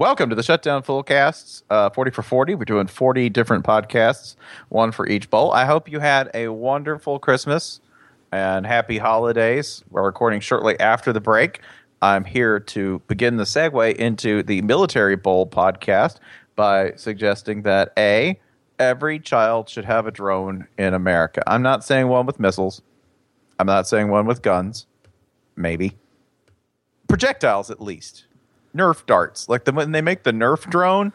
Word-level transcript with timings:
Welcome 0.00 0.30
to 0.30 0.34
the 0.34 0.42
Shutdown 0.42 0.82
Fullcasts, 0.82 1.62
uh, 1.68 1.90
40 1.90 2.10
for 2.12 2.22
40. 2.22 2.54
We're 2.54 2.64
doing 2.64 2.86
40 2.86 3.28
different 3.28 3.66
podcasts, 3.66 4.34
one 4.70 4.92
for 4.92 5.06
each 5.06 5.28
bowl. 5.28 5.52
I 5.52 5.66
hope 5.66 5.90
you 5.90 5.98
had 6.00 6.30
a 6.32 6.48
wonderful 6.48 7.18
Christmas 7.18 7.82
and 8.32 8.64
happy 8.64 8.96
holidays. 8.96 9.84
We're 9.90 10.06
recording 10.06 10.40
shortly 10.40 10.80
after 10.80 11.12
the 11.12 11.20
break. 11.20 11.60
I'm 12.00 12.24
here 12.24 12.58
to 12.60 13.02
begin 13.08 13.36
the 13.36 13.44
segue 13.44 13.94
into 13.96 14.42
the 14.42 14.62
Military 14.62 15.16
Bowl 15.16 15.46
podcast 15.46 16.16
by 16.56 16.94
suggesting 16.96 17.60
that 17.64 17.92
A, 17.98 18.40
every 18.78 19.18
child 19.18 19.68
should 19.68 19.84
have 19.84 20.06
a 20.06 20.10
drone 20.10 20.66
in 20.78 20.94
America. 20.94 21.42
I'm 21.46 21.60
not 21.60 21.84
saying 21.84 22.08
one 22.08 22.24
with 22.24 22.40
missiles, 22.40 22.80
I'm 23.58 23.66
not 23.66 23.86
saying 23.86 24.08
one 24.08 24.24
with 24.24 24.40
guns, 24.40 24.86
maybe. 25.56 25.98
Projectiles, 27.06 27.70
at 27.70 27.82
least. 27.82 28.24
Nerf 28.74 29.04
darts. 29.06 29.48
Like 29.48 29.64
the, 29.64 29.72
when 29.72 29.92
they 29.92 30.02
make 30.02 30.22
the 30.22 30.32
Nerf 30.32 30.68
drone, 30.70 31.12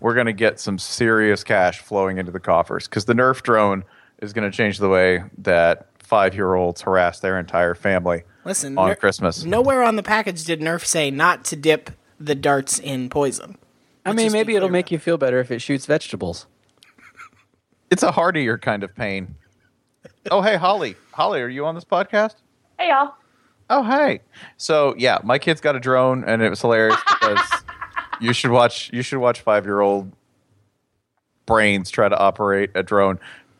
we're 0.00 0.14
going 0.14 0.26
to 0.26 0.32
get 0.32 0.60
some 0.60 0.78
serious 0.78 1.44
cash 1.44 1.80
flowing 1.80 2.18
into 2.18 2.32
the 2.32 2.40
coffers 2.40 2.86
because 2.88 3.04
the 3.04 3.14
Nerf 3.14 3.42
drone 3.42 3.84
is 4.20 4.32
going 4.32 4.50
to 4.50 4.56
change 4.56 4.78
the 4.78 4.88
way 4.88 5.22
that 5.38 5.88
five 5.98 6.34
year 6.34 6.54
olds 6.54 6.82
harass 6.82 7.20
their 7.20 7.38
entire 7.38 7.74
family 7.74 8.22
Listen, 8.44 8.76
on 8.76 8.88
Ner- 8.88 8.96
Christmas. 8.96 9.44
nowhere 9.44 9.82
on 9.82 9.96
the 9.96 10.02
package 10.02 10.44
did 10.44 10.60
Nerf 10.60 10.84
say 10.84 11.10
not 11.10 11.44
to 11.46 11.56
dip 11.56 11.90
the 12.20 12.34
darts 12.34 12.78
in 12.78 13.08
poison. 13.08 13.56
I 14.04 14.10
Let's 14.10 14.18
mean, 14.18 14.32
maybe 14.32 14.54
it'll 14.54 14.68
clear 14.68 14.72
make 14.72 14.86
about 14.86 14.92
you 14.92 14.98
feel 14.98 15.16
better 15.16 15.40
if 15.40 15.50
it 15.50 15.60
shoots 15.60 15.86
vegetables. 15.86 16.46
It's 17.90 18.02
a 18.02 18.12
heartier 18.12 18.58
kind 18.58 18.82
of 18.82 18.94
pain. 18.94 19.36
oh, 20.30 20.42
hey, 20.42 20.56
Holly. 20.56 20.96
Holly, 21.12 21.40
are 21.40 21.48
you 21.48 21.64
on 21.64 21.74
this 21.74 21.84
podcast? 21.84 22.34
Hey 22.78 22.88
y'all. 22.88 23.14
Oh, 23.70 23.82
hey. 23.82 24.20
So 24.56 24.94
yeah, 24.98 25.18
my 25.24 25.38
kids 25.38 25.60
got 25.60 25.76
a 25.76 25.80
drone, 25.80 26.24
and 26.24 26.42
it 26.42 26.50
was 26.50 26.60
hilarious 26.60 27.00
because 27.08 27.40
you 28.20 28.32
should 28.32 28.50
watch. 28.50 28.90
You 28.92 29.02
should 29.02 29.18
watch 29.18 29.40
five 29.40 29.64
year 29.64 29.80
old 29.80 30.12
brains 31.46 31.90
try 31.90 32.08
to 32.08 32.18
operate 32.18 32.70
a 32.74 32.82
drone. 32.82 33.18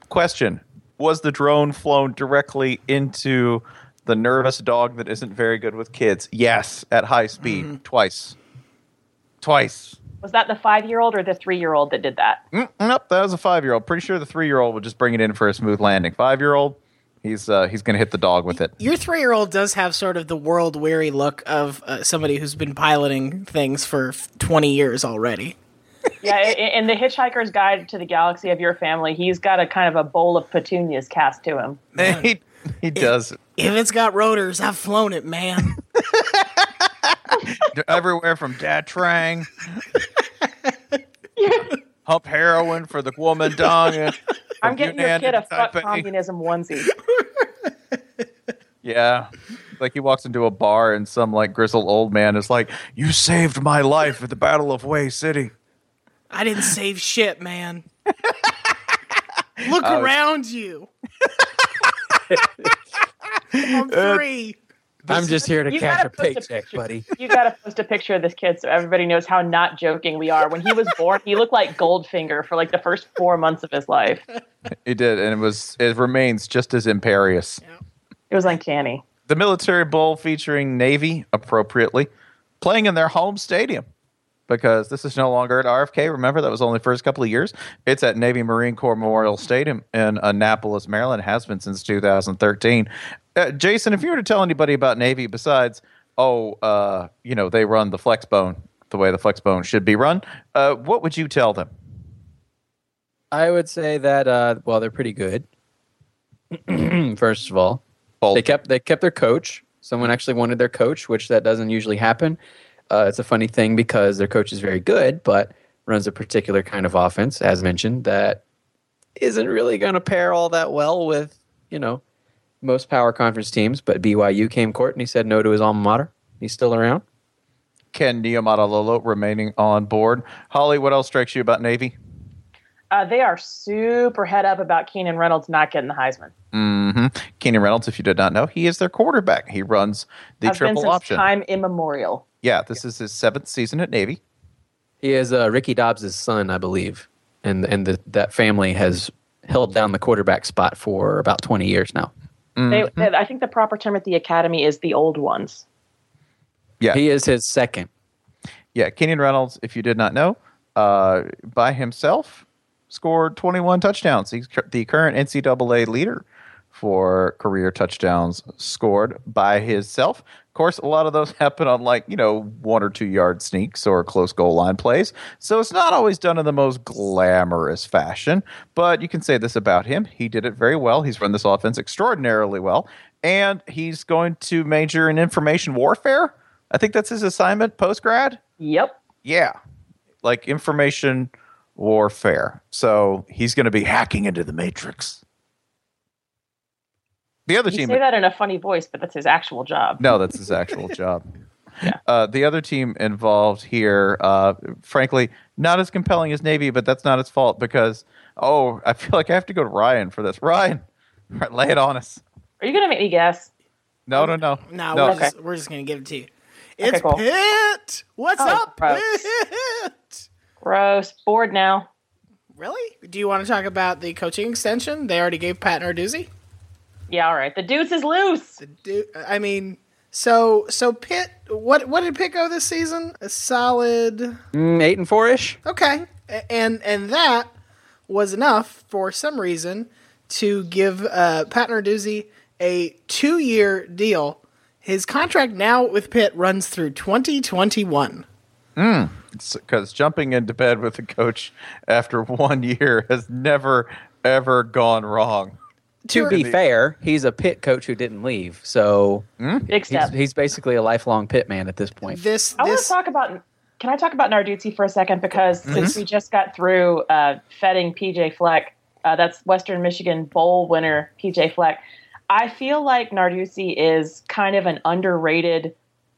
Question: 0.09 0.61
Was 0.99 1.23
the 1.23 1.33
drone 1.33 1.73
flown 1.73 2.13
directly 2.13 2.81
into 2.87 3.63
the 4.05 4.15
nervous 4.15 4.59
dog 4.59 4.97
that 4.99 5.09
isn't 5.09 5.33
very 5.33 5.59
good 5.59 5.75
with 5.75 5.93
kids? 5.93 6.29
Yes, 6.31 6.85
at 6.91 7.05
high 7.05 7.27
speed, 7.27 7.83
twice. 7.85 8.37
Twice. 9.41 9.97
Was 10.23 10.33
that 10.33 10.49
the 10.49 10.55
five 10.55 10.87
year 10.87 11.01
old 11.01 11.15
or 11.15 11.23
the 11.23 11.35
three 11.35 11.59
year 11.59 11.75
old 11.75 11.91
that 11.91 12.01
did 12.01 12.17
that? 12.17 12.51
Mm, 12.51 12.69
nope, 12.81 13.09
that 13.11 13.21
was 13.21 13.35
a 13.35 13.39
five 13.39 13.63
year 13.63 13.75
old. 13.75 13.87
Pretty 13.87 14.01
sure 14.01 14.19
the 14.19 14.25
three 14.25 14.47
year 14.47 14.59
old 14.59 14.75
would 14.75 14.85
just 14.85 14.97
bring 14.97 15.13
it 15.13 15.21
in 15.21 15.35
for 15.35 15.49
a 15.49 15.55
smooth 15.55 15.81
landing. 15.81 16.13
Five 16.15 16.41
year 16.41 16.55
old, 16.55 16.77
he's 17.25 17.49
uh, 17.49 17.67
he's 17.67 17.83
gonna 17.83 17.99
hit 17.99 18.13
the 18.13 18.19
dog 18.19 18.45
with 18.45 18.61
it. 18.61 18.73
Your 18.79 18.97
three 18.97 19.19
year 19.19 19.33
old 19.33 19.51
does 19.51 19.75
have 19.75 19.97
sort 19.97 20.17
of 20.17 20.29
the 20.29 20.37
world 20.37 20.77
weary 20.77 21.11
look 21.11 21.43
of 21.47 21.83
uh, 21.83 22.05
somebody 22.05 22.37
who's 22.39 22.55
been 22.55 22.77
piloting 22.77 23.45
things 23.47 23.85
for 23.85 24.13
20 24.39 24.73
years 24.73 25.05
already. 25.05 25.57
Yeah, 26.21 26.51
in 26.51 26.87
the 26.87 26.95
Hitchhiker's 26.95 27.51
Guide 27.51 27.89
to 27.89 27.99
the 27.99 28.05
Galaxy 28.05 28.51
of 28.51 28.61
Your 28.61 28.75
Family, 28.75 29.15
he's 29.15 29.39
got 29.39 29.59
a 29.59 29.67
kind 29.67 29.89
of 29.89 29.97
a 29.97 30.07
bowl 30.07 30.37
of 30.37 30.51
petunias 30.51 31.09
cast 31.09 31.43
to 31.45 31.59
him. 31.59 31.79
he 32.23 32.41
he 32.83 32.91
does 32.91 33.33
If 33.57 33.73
it's 33.75 33.91
got 33.91 34.13
rotors, 34.13 34.61
I've 34.61 34.77
flown 34.77 35.15
it, 35.15 35.25
man. 35.25 35.77
everywhere 37.89 38.37
from 38.37 38.55
Dad 38.55 38.87
Trang, 38.87 39.47
Hump 42.05 42.27
heroin 42.27 42.85
for 42.85 43.01
the 43.01 43.13
woman 43.17 43.57
dong. 43.57 44.13
And 44.65 44.71
I'm 44.71 44.77
getting 44.77 44.99
your 45.01 45.19
kid 45.19 45.35
a 45.35 45.43
fuck 45.43 45.73
Taipei. 45.73 45.83
communism 45.83 46.39
onesie. 46.41 46.87
Yeah. 48.83 49.29
Like 49.81 49.95
he 49.95 50.01
walks 50.01 50.27
into 50.27 50.45
a 50.45 50.51
bar 50.51 50.93
and 50.93 51.09
some 51.09 51.33
like 51.33 51.55
grizzled 51.55 51.89
old 51.89 52.13
man 52.13 52.37
is 52.37 52.51
like, 52.51 52.71
You 52.95 53.13
saved 53.13 53.63
my 53.63 53.81
life 53.81 54.23
at 54.23 54.29
the 54.29 54.37
Battle 54.37 54.73
of 54.73 54.83
Hue 54.83 55.09
City. 55.09 55.53
I 56.31 56.45
didn't 56.45 56.65
save 56.65 57.01
shit, 57.01 57.41
man. 57.41 57.85
Look 59.71 59.85
Uh, 59.87 60.01
around 60.03 60.45
you. 60.45 60.89
I'm 63.55 63.91
Uh, 63.91 64.15
three. 64.17 64.57
I'm 65.09 65.27
just 65.27 65.47
here 65.47 65.63
to 65.63 65.79
catch 65.79 66.05
a 66.05 66.11
post 66.11 66.19
a 66.19 66.23
paycheck, 66.23 66.49
picture. 66.65 66.77
buddy. 66.77 67.05
You 67.19 67.29
gotta 67.29 67.57
post 67.65 67.79
a 67.79 67.85
picture 67.85 68.15
of 68.15 68.23
this 68.23 68.33
kid 68.35 68.59
so 68.61 68.69
everybody 68.69 69.05
knows 69.07 69.27
how 69.27 69.41
not 69.43 69.79
joking 69.79 70.19
we 70.19 70.29
are. 70.31 70.49
When 70.49 70.61
he 70.63 70.73
was 70.73 70.89
born, 70.99 71.21
he 71.25 71.37
looked 71.37 71.53
like 71.53 71.77
Goldfinger 71.79 72.45
for 72.45 72.57
like 72.57 72.71
the 72.71 72.79
first 72.79 73.07
four 73.17 73.37
months 73.37 73.63
of 73.63 73.71
his 73.71 73.87
life. 73.89 74.21
It 74.85 74.99
did, 74.99 75.19
and 75.19 75.33
it 75.33 75.43
was 75.43 75.77
it 75.79 75.97
remains 75.97 76.49
just 76.49 76.75
as 76.75 76.87
imperious. 76.87 77.61
It 78.31 78.35
was 78.35 78.45
uncanny. 78.45 79.03
The 79.27 79.37
military 79.37 79.85
bowl 79.85 80.17
featuring 80.17 80.77
Navy 80.77 81.25
appropriately 81.33 82.09
playing 82.61 82.87
in 82.87 82.95
their 82.95 83.09
home 83.09 83.37
stadium 83.37 83.85
because 84.47 84.89
this 84.89 85.05
is 85.05 85.17
no 85.17 85.31
longer 85.31 85.59
at 85.59 85.67
RFK. 85.67 86.11
Remember 86.11 86.41
that 86.41 86.51
was 86.51 86.63
only 86.63 86.79
the 86.79 86.83
first 86.83 87.05
couple 87.05 87.23
of 87.23 87.31
years. 87.31 87.53
It's 87.87 88.03
at 88.03 88.17
Navy 88.17 88.43
Marine 88.43 88.77
Corps 88.77 88.97
Memorial 88.97 89.37
Stadium 89.37 89.85
in 89.95 90.19
Annapolis, 90.23 90.89
Maryland. 90.89 91.21
It 91.21 91.25
has 91.25 91.47
been 91.47 91.61
since 91.61 91.83
2013. 91.83 92.89
Uh, 93.37 93.51
Jason, 93.53 93.93
if 93.93 94.03
you 94.03 94.11
were 94.11 94.17
to 94.17 94.23
tell 94.23 94.43
anybody 94.43 94.75
about 94.75 94.99
Navy 94.99 95.27
besides, 95.27 95.83
oh, 96.19 96.53
uh, 96.63 97.09
you 97.23 97.35
know, 97.35 97.49
they 97.49 97.65
run 97.65 97.91
the 97.91 97.99
flex 97.99 98.25
bone 98.25 98.57
the 98.91 98.99
way 98.99 99.11
the 99.11 99.19
flex 99.19 99.41
bone 99.41 99.63
should 99.63 99.85
be 99.85 99.97
run, 99.97 100.23
uh, 100.55 100.75
what 100.75 101.03
would 101.03 101.17
you 101.17 101.27
tell 101.27 101.53
them? 101.53 101.69
I 103.35 103.51
would 103.51 103.69
say 103.69 103.99
that 103.99 104.29
uh, 104.29 104.57
well, 104.65 104.79
they're 104.79 104.93
pretty 104.93 105.13
good. 105.13 105.45
First 107.19 107.51
of 107.51 107.57
all, 107.57 107.83
Bold. 108.21 108.37
they 108.37 108.43
kept 108.43 108.69
they 108.69 108.79
kept 108.79 109.01
their 109.01 109.11
coach. 109.11 109.65
Someone 109.81 110.11
actually 110.11 110.35
wanted 110.35 110.59
their 110.59 110.69
coach, 110.69 111.09
which 111.09 111.27
that 111.29 111.43
doesn't 111.43 111.69
usually 111.69 111.97
happen. 111.97 112.39
Uh, 112.91 113.07
it's 113.09 113.19
a 113.19 113.25
funny 113.25 113.49
thing 113.49 113.75
because 113.75 114.19
their 114.19 114.29
coach 114.29 114.53
is 114.53 114.61
very 114.61 114.79
good, 114.79 115.23
but 115.25 115.53
runs 115.87 116.07
a 116.07 116.13
particular 116.13 116.63
kind 116.63 116.87
of 116.87 116.95
offense, 116.95 117.43
as 117.43 117.63
mentioned, 117.63 118.05
that 118.05 118.45
isn't 119.17 119.49
really 119.49 119.79
going 119.79 119.95
to 119.95 120.01
pair 120.01 120.33
all 120.33 120.49
that 120.51 120.73
well 120.73 121.05
with 121.05 121.39
you 121.71 121.79
know 121.79 122.01
most 122.63 122.89
power 122.89 123.13
conference 123.13 123.51
teams. 123.51 123.81
But 123.81 124.01
BYU 124.01 124.49
came 124.49 124.73
court 124.73 124.95
and 124.95 125.03
he 125.03 125.07
said 125.07 125.27
no 125.27 125.43
to 125.43 125.51
his 125.51 125.61
alma 125.61 125.81
mater. 125.81 126.13
He's 126.39 126.53
still 126.53 126.73
around. 126.73 127.03
Ken 127.93 128.23
Niumatalolo 128.23 129.05
remaining 129.05 129.55
on 129.59 129.87
board. 129.87 130.23
Holly, 130.51 130.79
what 130.79 130.93
else 130.93 131.09
strikes 131.09 131.35
you 131.35 131.41
about 131.41 131.63
Navy? 131.63 131.97
Uh, 132.95 133.05
they 133.05 133.21
are 133.21 133.37
super 133.37 134.25
head 134.25 134.45
up 134.45 134.61
about 134.61 134.87
Keenan 134.87 135.17
Reynolds 135.17 135.49
not 135.49 135.73
getting 135.73 135.89
the 135.89 135.95
Heisman. 135.95 136.31
hmm 136.53 137.07
Keenan 137.41 137.61
Reynolds, 137.61 137.89
if 137.89 137.99
you 137.99 138.05
did 138.05 138.17
not 138.17 138.33
know, 138.33 138.47
he 138.47 138.67
is 138.69 138.79
their 138.79 138.89
quarterback. 138.89 139.49
He 139.49 139.63
runs 139.63 140.07
the 140.39 140.47
Has 140.47 140.59
been 140.61 140.69
triple 140.69 140.83
since 140.83 140.95
option. 140.95 141.17
time 141.17 141.43
immemorial. 141.43 142.27
Yeah, 142.43 142.63
this 142.63 142.85
is 142.85 142.99
his 142.99 143.11
seventh 143.11 143.49
season 143.49 143.81
at 143.81 143.91
Navy. 143.91 144.21
He 144.99 145.13
is 145.13 145.33
uh, 145.33 145.51
Ricky 145.51 145.75
Dobbs' 145.75 146.15
son, 146.15 146.51
I 146.51 146.59
believe, 146.59 147.09
and 147.43 147.65
and 147.65 147.85
the, 147.85 147.99
that 148.07 148.33
family 148.33 148.73
has 148.75 149.11
held 149.49 149.75
down 149.75 149.91
the 149.91 149.99
quarterback 149.99 150.45
spot 150.45 150.77
for 150.79 151.19
about 151.19 151.43
twenty 151.43 151.67
years 151.67 151.93
now. 151.95 152.13
They, 152.57 152.85
they- 152.95 153.09
I 153.09 153.25
think 153.25 153.41
the 153.41 153.49
proper 153.49 153.77
term 153.77 153.97
at 153.97 154.05
the 154.05 154.15
academy 154.15 154.63
is 154.63 154.79
the 154.79 154.95
old 154.95 155.19
ones. 155.19 155.67
Yeah, 156.79 156.95
He 156.95 157.09
is 157.09 157.25
his 157.25 157.45
second. 157.45 157.89
yeah. 158.73 158.91
Keenan 158.91 159.19
Reynolds, 159.19 159.59
if 159.63 159.75
you 159.75 159.83
did 159.83 159.97
not 159.97 160.15
know, 160.15 160.37
uh, 160.77 161.23
by 161.43 161.73
himself 161.73 162.47
scored 162.89 163.37
21 163.37 163.81
touchdowns. 163.81 164.31
He's 164.31 164.49
the 164.71 164.85
current 164.85 165.17
NCAA 165.17 165.87
leader 165.87 166.25
for 166.75 167.37
career 167.39 167.71
touchdowns 167.71 168.43
scored 168.57 169.17
by 169.27 169.61
himself. 169.61 170.19
Of 170.49 170.55
course, 170.55 170.79
a 170.79 170.87
lot 170.87 171.07
of 171.07 171.13
those 171.13 171.31
happen 171.39 171.69
on 171.69 171.83
like, 171.83 172.05
you 172.09 172.17
know, 172.17 172.43
one 172.63 172.83
or 172.83 172.91
two 172.91 173.07
yard 173.07 173.43
sneaks 173.43 173.87
or 173.87 174.03
close 174.03 174.33
goal 174.33 174.55
line 174.55 174.77
plays. 174.77 175.13
So 175.39 175.61
it's 175.61 175.73
not 175.73 175.93
always 175.93 176.19
done 176.19 176.37
in 176.37 176.45
the 176.45 176.53
most 176.53 176.85
glamorous 176.85 177.87
fashion, 177.87 178.43
but 178.75 179.01
you 179.01 179.09
can 179.09 179.23
say 179.23 179.39
this 179.39 179.55
about 179.55 179.87
him. 179.87 180.05
He 180.05 180.29
did 180.29 180.45
it 180.45 180.55
very 180.55 180.75
well. 180.75 181.03
He's 181.03 181.21
run 181.21 181.31
this 181.31 181.45
offense 181.45 181.79
extraordinarily 181.79 182.59
well, 182.59 182.89
and 183.23 183.63
he's 183.69 184.03
going 184.03 184.37
to 184.41 184.65
major 184.65 185.09
in 185.09 185.17
information 185.17 185.75
warfare. 185.75 186.35
I 186.73 186.79
think 186.79 186.93
that's 186.93 187.11
his 187.11 187.23
assignment 187.23 187.77
post 187.77 188.03
grad. 188.03 188.41
Yep. 188.59 189.01
Yeah. 189.23 189.53
Like 190.25 190.49
information 190.49 191.31
warfare. 191.75 192.63
So 192.71 193.27
he's 193.29 193.55
going 193.55 193.65
to 193.65 193.71
be 193.71 193.85
hacking 193.85 194.25
into 194.25 194.45
the 194.45 194.53
matrix. 194.53 195.25
The 197.47 197.59
other 197.59 197.71
You 197.71 197.79
team 197.79 197.89
say 197.89 197.99
that 197.99 198.15
in 198.15 198.25
a 198.25 198.31
funny 198.31 198.57
voice, 198.57 198.87
but 198.87 199.01
that's 199.01 199.15
his 199.15 199.27
actual 199.27 199.65
job. 199.65 200.01
no, 200.01 200.19
that's 200.19 200.39
his 200.39 200.51
actual 200.51 200.89
job. 200.95 201.25
Uh, 202.07 202.27
the 202.27 202.45
other 202.45 202.61
team 202.61 202.97
involved 203.01 203.63
here, 203.63 204.17
uh, 204.21 204.55
frankly, 204.83 205.29
not 205.57 205.81
as 205.81 205.91
compelling 205.91 206.33
as 206.33 206.43
Navy, 206.43 206.71
but 206.71 206.87
that's 206.87 207.05
not 207.05 207.19
its 207.19 207.29
fault 207.29 207.59
because, 207.59 208.05
oh, 208.37 208.81
I 208.87 208.93
feel 208.93 209.11
like 209.13 209.29
I 209.29 209.35
have 209.35 209.47
to 209.47 209.53
go 209.53 209.63
to 209.63 209.69
Ryan 209.69 210.11
for 210.11 210.23
this. 210.23 210.41
Ryan, 210.41 210.81
lay 211.51 211.69
it 211.69 211.77
on 211.77 211.97
us. 211.97 212.21
Are 212.61 212.67
you 212.67 212.73
going 212.73 212.85
to 212.85 212.89
make 212.89 213.01
me 213.01 213.09
guess? 213.09 213.51
No, 214.07 214.25
no, 214.25 214.37
no. 214.37 214.59
No, 214.71 214.95
no. 214.95 215.07
we're, 215.09 215.19
just, 215.19 215.41
we're 215.43 215.57
just 215.57 215.69
going 215.69 215.85
to 215.85 215.93
give 215.93 216.01
it 216.03 216.07
to 216.07 216.17
you. 216.19 216.27
It's 216.79 217.01
cool. 217.01 217.15
Pitt. 217.15 218.05
What's 218.15 218.41
Oh, 218.41 218.49
up, 218.49 218.79
gross. 218.79 219.01
Pitt? 219.23 220.24
Gross. 220.65 221.13
Bored 221.27 221.53
now. 221.53 221.91
Really? 222.57 222.97
Do 223.09 223.19
you 223.19 223.29
want 223.29 223.45
to 223.45 223.49
talk 223.53 223.65
about 223.67 224.01
the 224.01 224.15
coaching 224.15 224.49
extension? 224.51 225.07
They 225.07 225.21
already 225.21 225.39
gave 225.39 225.61
Pat 225.61 225.83
Narduzzi. 225.83 226.29
Yeah, 227.11 227.29
all 227.29 227.35
right. 227.37 227.55
The 227.55 227.63
deuce 227.63 227.93
is 227.93 228.03
loose. 228.03 228.57
The 228.57 228.67
du- 228.67 229.05
I 229.29 229.39
mean, 229.39 229.77
So 230.11 230.65
so 230.71 230.93
Pitt, 230.93 231.29
what 231.49 231.89
what 231.89 232.01
did 232.03 232.15
Pitt 232.17 232.33
go 232.33 232.49
this 232.49 232.65
season? 232.65 233.15
A 233.21 233.29
solid 233.29 234.19
Mm, 234.53 234.81
eight 234.83 234.97
and 234.97 235.07
four 235.09 235.29
ish. 235.29 235.59
okay, 235.67 236.07
and 236.49 236.81
and 236.83 237.11
that 237.11 237.49
was 238.09 238.33
enough 238.33 238.85
for 238.89 239.11
some 239.13 239.41
reason 239.41 239.91
to 240.29 240.65
give 240.65 241.05
uh, 241.05 241.45
Pat 241.47 241.69
Narduzzi 241.69 242.27
a 242.61 242.91
two 243.09 243.39
year 243.39 243.87
deal. 243.89 244.41
His 244.79 245.05
contract 245.07 245.53
now 245.55 245.85
with 245.87 246.11
Pitt 246.11 246.35
runs 246.37 246.69
through 246.69 246.91
2021. 246.91 248.25
Because 248.75 249.93
jumping 249.93 250.33
into 250.33 250.55
bed 250.55 250.81
with 250.81 250.99
a 250.99 251.03
coach 251.03 251.53
after 251.89 252.23
one 252.25 252.63
year 252.63 253.07
has 253.09 253.29
never 253.29 253.89
ever 254.25 254.63
gone 254.63 255.05
wrong. 255.05 255.59
To 256.09 256.29
be 256.29 256.45
fair, 256.45 256.99
he's 257.03 257.25
a 257.25 257.33
Pitt 257.33 257.63
coach 257.63 257.87
who 257.87 257.95
didn't 257.95 258.23
leave, 258.23 258.61
so 258.63 259.25
Big 259.39 259.73
he's, 259.73 259.87
step. 259.87 260.13
he's 260.13 260.35
basically 260.35 260.75
a 260.75 260.83
lifelong 260.83 261.27
Pitt 261.27 261.49
man 261.49 261.67
at 261.67 261.77
this 261.77 261.91
point. 261.91 262.23
This 262.23 262.55
I 262.59 262.65
want 262.65 262.79
to 262.79 262.87
talk 262.87 263.07
about. 263.07 263.43
Can 263.79 263.91
I 263.91 263.97
talk 263.97 264.13
about 264.13 264.31
Narduzzi 264.31 264.75
for 264.75 264.85
a 264.85 264.89
second? 264.89 265.21
Because 265.23 265.63
since 265.63 265.97
we 265.97 266.05
just 266.05 266.31
got 266.31 266.55
through 266.55 267.03
uh, 267.05 267.39
feting 267.61 267.95
PJ 267.95 268.37
Fleck, 268.37 268.77
uh, 269.05 269.17
that's 269.17 269.41
Western 269.47 269.83
Michigan 269.83 270.25
Bowl 270.25 270.69
winner 270.69 271.11
PJ 271.23 271.55
Fleck. 271.55 271.81
I 272.31 272.49
feel 272.49 272.85
like 272.85 273.11
Narduzzi 273.11 273.75
is 273.77 274.23
kind 274.29 274.57
of 274.57 274.67
an 274.67 274.81
underrated 274.85 275.75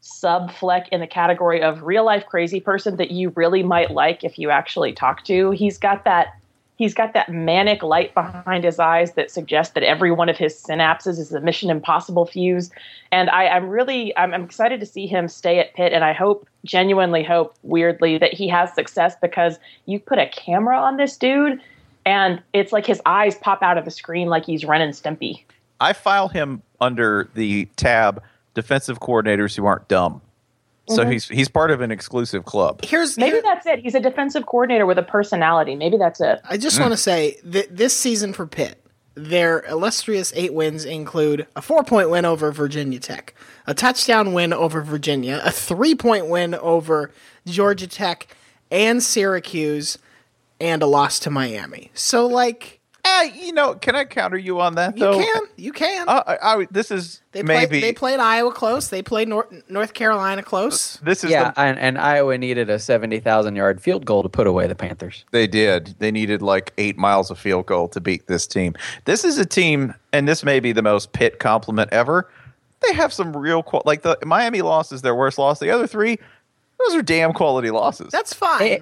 sub 0.06 0.52
Fleck 0.52 0.88
in 0.92 1.00
the 1.00 1.06
category 1.06 1.60
of 1.60 1.82
real 1.82 2.04
life 2.04 2.24
crazy 2.26 2.60
person 2.60 2.96
that 2.96 3.10
you 3.10 3.30
really 3.30 3.62
might 3.62 3.90
like 3.90 4.22
if 4.22 4.38
you 4.38 4.50
actually 4.50 4.92
talk 4.92 5.24
to. 5.24 5.50
He's 5.50 5.78
got 5.78 6.04
that. 6.04 6.38
He's 6.76 6.92
got 6.92 7.14
that 7.14 7.30
manic 7.30 7.82
light 7.82 8.12
behind 8.12 8.62
his 8.62 8.78
eyes 8.78 9.14
that 9.14 9.30
suggests 9.30 9.72
that 9.72 9.82
every 9.82 10.12
one 10.12 10.28
of 10.28 10.36
his 10.36 10.54
synapses 10.54 11.18
is 11.18 11.32
a 11.32 11.40
Mission 11.40 11.70
Impossible 11.70 12.26
fuse. 12.26 12.70
And 13.10 13.30
I, 13.30 13.48
I'm 13.48 13.70
really, 13.70 14.14
I'm, 14.18 14.34
I'm 14.34 14.44
excited 14.44 14.78
to 14.80 14.86
see 14.86 15.06
him 15.06 15.26
stay 15.26 15.58
at 15.58 15.72
Pitt, 15.72 15.94
and 15.94 16.04
I 16.04 16.12
hope, 16.12 16.46
genuinely 16.66 17.24
hope, 17.24 17.54
weirdly, 17.62 18.18
that 18.18 18.34
he 18.34 18.46
has 18.48 18.74
success 18.74 19.16
because 19.22 19.58
you 19.86 19.98
put 19.98 20.18
a 20.18 20.28
camera 20.28 20.78
on 20.78 20.98
this 20.98 21.16
dude, 21.16 21.62
and 22.04 22.42
it's 22.52 22.72
like 22.72 22.84
his 22.84 23.00
eyes 23.06 23.36
pop 23.36 23.62
out 23.62 23.78
of 23.78 23.86
the 23.86 23.90
screen 23.90 24.28
like 24.28 24.44
he's 24.44 24.62
running 24.66 24.90
Stimpy. 24.90 25.44
I 25.80 25.94
file 25.94 26.28
him 26.28 26.62
under 26.78 27.30
the 27.32 27.64
tab 27.76 28.22
defensive 28.56 28.98
coordinators 28.98 29.54
who 29.54 29.66
aren't 29.66 29.86
dumb. 29.86 30.22
So 30.88 31.02
mm-hmm. 31.02 31.12
he's 31.12 31.28
he's 31.28 31.48
part 31.48 31.70
of 31.70 31.80
an 31.80 31.90
exclusive 31.90 32.44
club. 32.44 32.84
here's 32.84 33.16
Maybe 33.16 33.32
here- 33.32 33.42
that's 33.42 33.66
it. 33.66 33.80
He's 33.80 33.94
a 33.94 34.00
defensive 34.00 34.46
coordinator 34.46 34.86
with 34.86 34.98
a 34.98 35.02
personality. 35.02 35.76
Maybe 35.76 35.96
that's 35.96 36.20
it. 36.20 36.40
I 36.48 36.56
just 36.56 36.76
hmm. 36.76 36.82
want 36.82 36.92
to 36.92 36.96
say 36.96 37.38
that 37.44 37.76
this 37.76 37.96
season 37.96 38.32
for 38.32 38.46
Pitt, 38.46 38.82
their 39.14 39.64
illustrious 39.66 40.32
eight 40.36 40.54
wins 40.54 40.84
include 40.84 41.46
a 41.56 41.62
four 41.62 41.82
point 41.82 42.08
win 42.10 42.24
over 42.24 42.52
Virginia 42.52 43.00
Tech, 43.00 43.34
a 43.66 43.74
touchdown 43.74 44.32
win 44.32 44.52
over 44.52 44.80
Virginia, 44.80 45.40
a 45.44 45.50
three 45.50 45.94
point 45.94 46.28
win 46.28 46.54
over 46.54 47.10
Georgia 47.46 47.88
Tech 47.88 48.28
and 48.70 49.02
Syracuse, 49.02 49.98
and 50.60 50.82
a 50.82 50.86
loss 50.86 51.18
to 51.20 51.30
Miami. 51.30 51.90
So, 51.94 52.26
like, 52.26 52.80
Eh, 53.22 53.32
you 53.34 53.52
know, 53.52 53.74
can 53.74 53.94
I 53.94 54.04
counter 54.04 54.36
you 54.36 54.60
on 54.60 54.74
that 54.74 54.96
you 54.96 55.04
can, 55.04 55.42
you 55.56 55.72
can. 55.72 56.08
Uh, 56.08 56.22
I, 56.26 56.36
I, 56.54 56.66
this 56.70 56.90
is 56.90 57.22
they 57.32 57.42
played, 57.42 57.70
maybe 57.70 57.80
they 57.80 57.92
played 57.92 58.20
Iowa 58.20 58.52
close. 58.52 58.88
They 58.88 59.02
played 59.02 59.28
North, 59.28 59.46
North 59.68 59.94
Carolina 59.94 60.42
close. 60.42 60.96
this 61.02 61.24
is 61.24 61.30
yeah, 61.30 61.50
the, 61.52 61.60
and, 61.60 61.78
and 61.78 61.98
Iowa 61.98 62.36
needed 62.38 62.70
a 62.70 62.78
seventy 62.78 63.20
thousand 63.20 63.56
yard 63.56 63.80
field 63.80 64.04
goal 64.04 64.22
to 64.22 64.28
put 64.28 64.46
away 64.46 64.66
the 64.66 64.74
Panthers. 64.74 65.24
They 65.30 65.46
did. 65.46 65.94
They 65.98 66.10
needed 66.10 66.42
like 66.42 66.72
eight 66.78 66.96
miles 66.96 67.30
of 67.30 67.38
field 67.38 67.66
goal 67.66 67.88
to 67.88 68.00
beat 68.00 68.26
this 68.26 68.46
team. 68.46 68.74
This 69.04 69.24
is 69.24 69.38
a 69.38 69.46
team, 69.46 69.94
and 70.12 70.28
this 70.28 70.44
may 70.44 70.60
be 70.60 70.72
the 70.72 70.82
most 70.82 71.12
Pitt 71.12 71.38
compliment 71.38 71.92
ever. 71.92 72.30
They 72.86 72.94
have 72.94 73.12
some 73.12 73.36
real 73.36 73.62
qual- 73.62 73.82
like 73.86 74.02
the 74.02 74.18
Miami 74.24 74.62
loss 74.62 74.92
is 74.92 75.02
their 75.02 75.14
worst 75.14 75.38
loss. 75.38 75.58
The 75.58 75.70
other 75.70 75.86
three, 75.86 76.18
those 76.78 76.94
are 76.94 77.02
damn 77.02 77.32
quality 77.32 77.70
losses. 77.70 78.12
That's 78.12 78.34
fine. 78.34 78.62
Eh, 78.62 78.78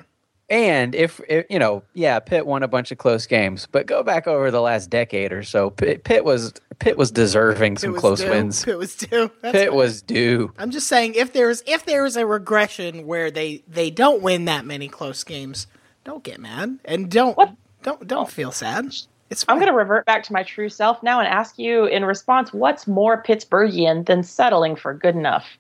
And 0.51 0.95
if, 0.95 1.21
if 1.29 1.47
you 1.49 1.59
know, 1.59 1.83
yeah, 1.95 2.19
Pitt 2.21 2.47
won 2.47 2.63
a 2.63 2.69
bunch 2.69 2.93
of 2.93 2.99
close 2.99 3.27
games, 3.27 3.67
but 3.73 3.87
go 3.87 4.03
back 4.03 4.27
over 4.27 4.51
the 4.51 4.61
last 4.61 4.91
decade 4.91 5.33
or 5.33 5.43
so, 5.43 5.71
Pitt, 5.71 6.05
Pitt 6.05 6.25
was 6.25 6.53
Pitt 6.79 6.99
was 6.99 7.11
deserving 7.11 7.77
Pitt 7.77 7.81
some 7.81 7.93
was 7.93 8.01
close 8.01 8.21
due. 8.21 8.31
wins. 8.31 8.65
Pitt 8.65 8.77
was 8.79 8.95
due. 8.95 9.31
That's 9.41 9.53
Pitt 9.53 9.69
fine. 9.71 9.77
was 9.79 10.03
due. 10.03 10.53
I'm 10.59 10.71
just 10.71 10.87
saying 10.87 11.15
if 11.15 11.33
there's 11.33 11.63
if 11.67 11.87
there's 11.87 12.17
a 12.17 12.27
regression 12.27 13.07
where 13.07 13.31
they 13.31 13.63
they 13.67 13.91
don't 13.91 14.23
win 14.23 14.45
that 14.47 14.67
many 14.67 14.89
close 14.89 15.25
games, 15.25 15.67
don't 16.05 16.23
get 16.23 16.39
mad 16.41 16.79
and 16.85 17.11
don't 17.11 17.37
What? 17.39 17.55
don't 17.83 18.07
don't 18.07 18.31
feel 18.31 18.53
sad. 18.53 18.93
It's 19.31 19.43
fine. 19.45 19.55
I'm 19.55 19.61
going 19.61 19.73
to 19.73 19.77
revert 19.77 20.05
back 20.05 20.23
to 20.25 20.33
my 20.35 20.43
true 20.43 20.69
self 20.69 21.03
now 21.03 21.19
and 21.19 21.27
ask 21.27 21.59
you 21.59 21.87
in 21.87 22.05
response 22.05 22.53
what's 22.53 22.87
more 22.87 23.23
Pittsburghian 23.23 24.05
than 24.07 24.23
settling 24.23 24.77
for 24.77 24.93
good 24.93 25.17
enough? 25.17 25.47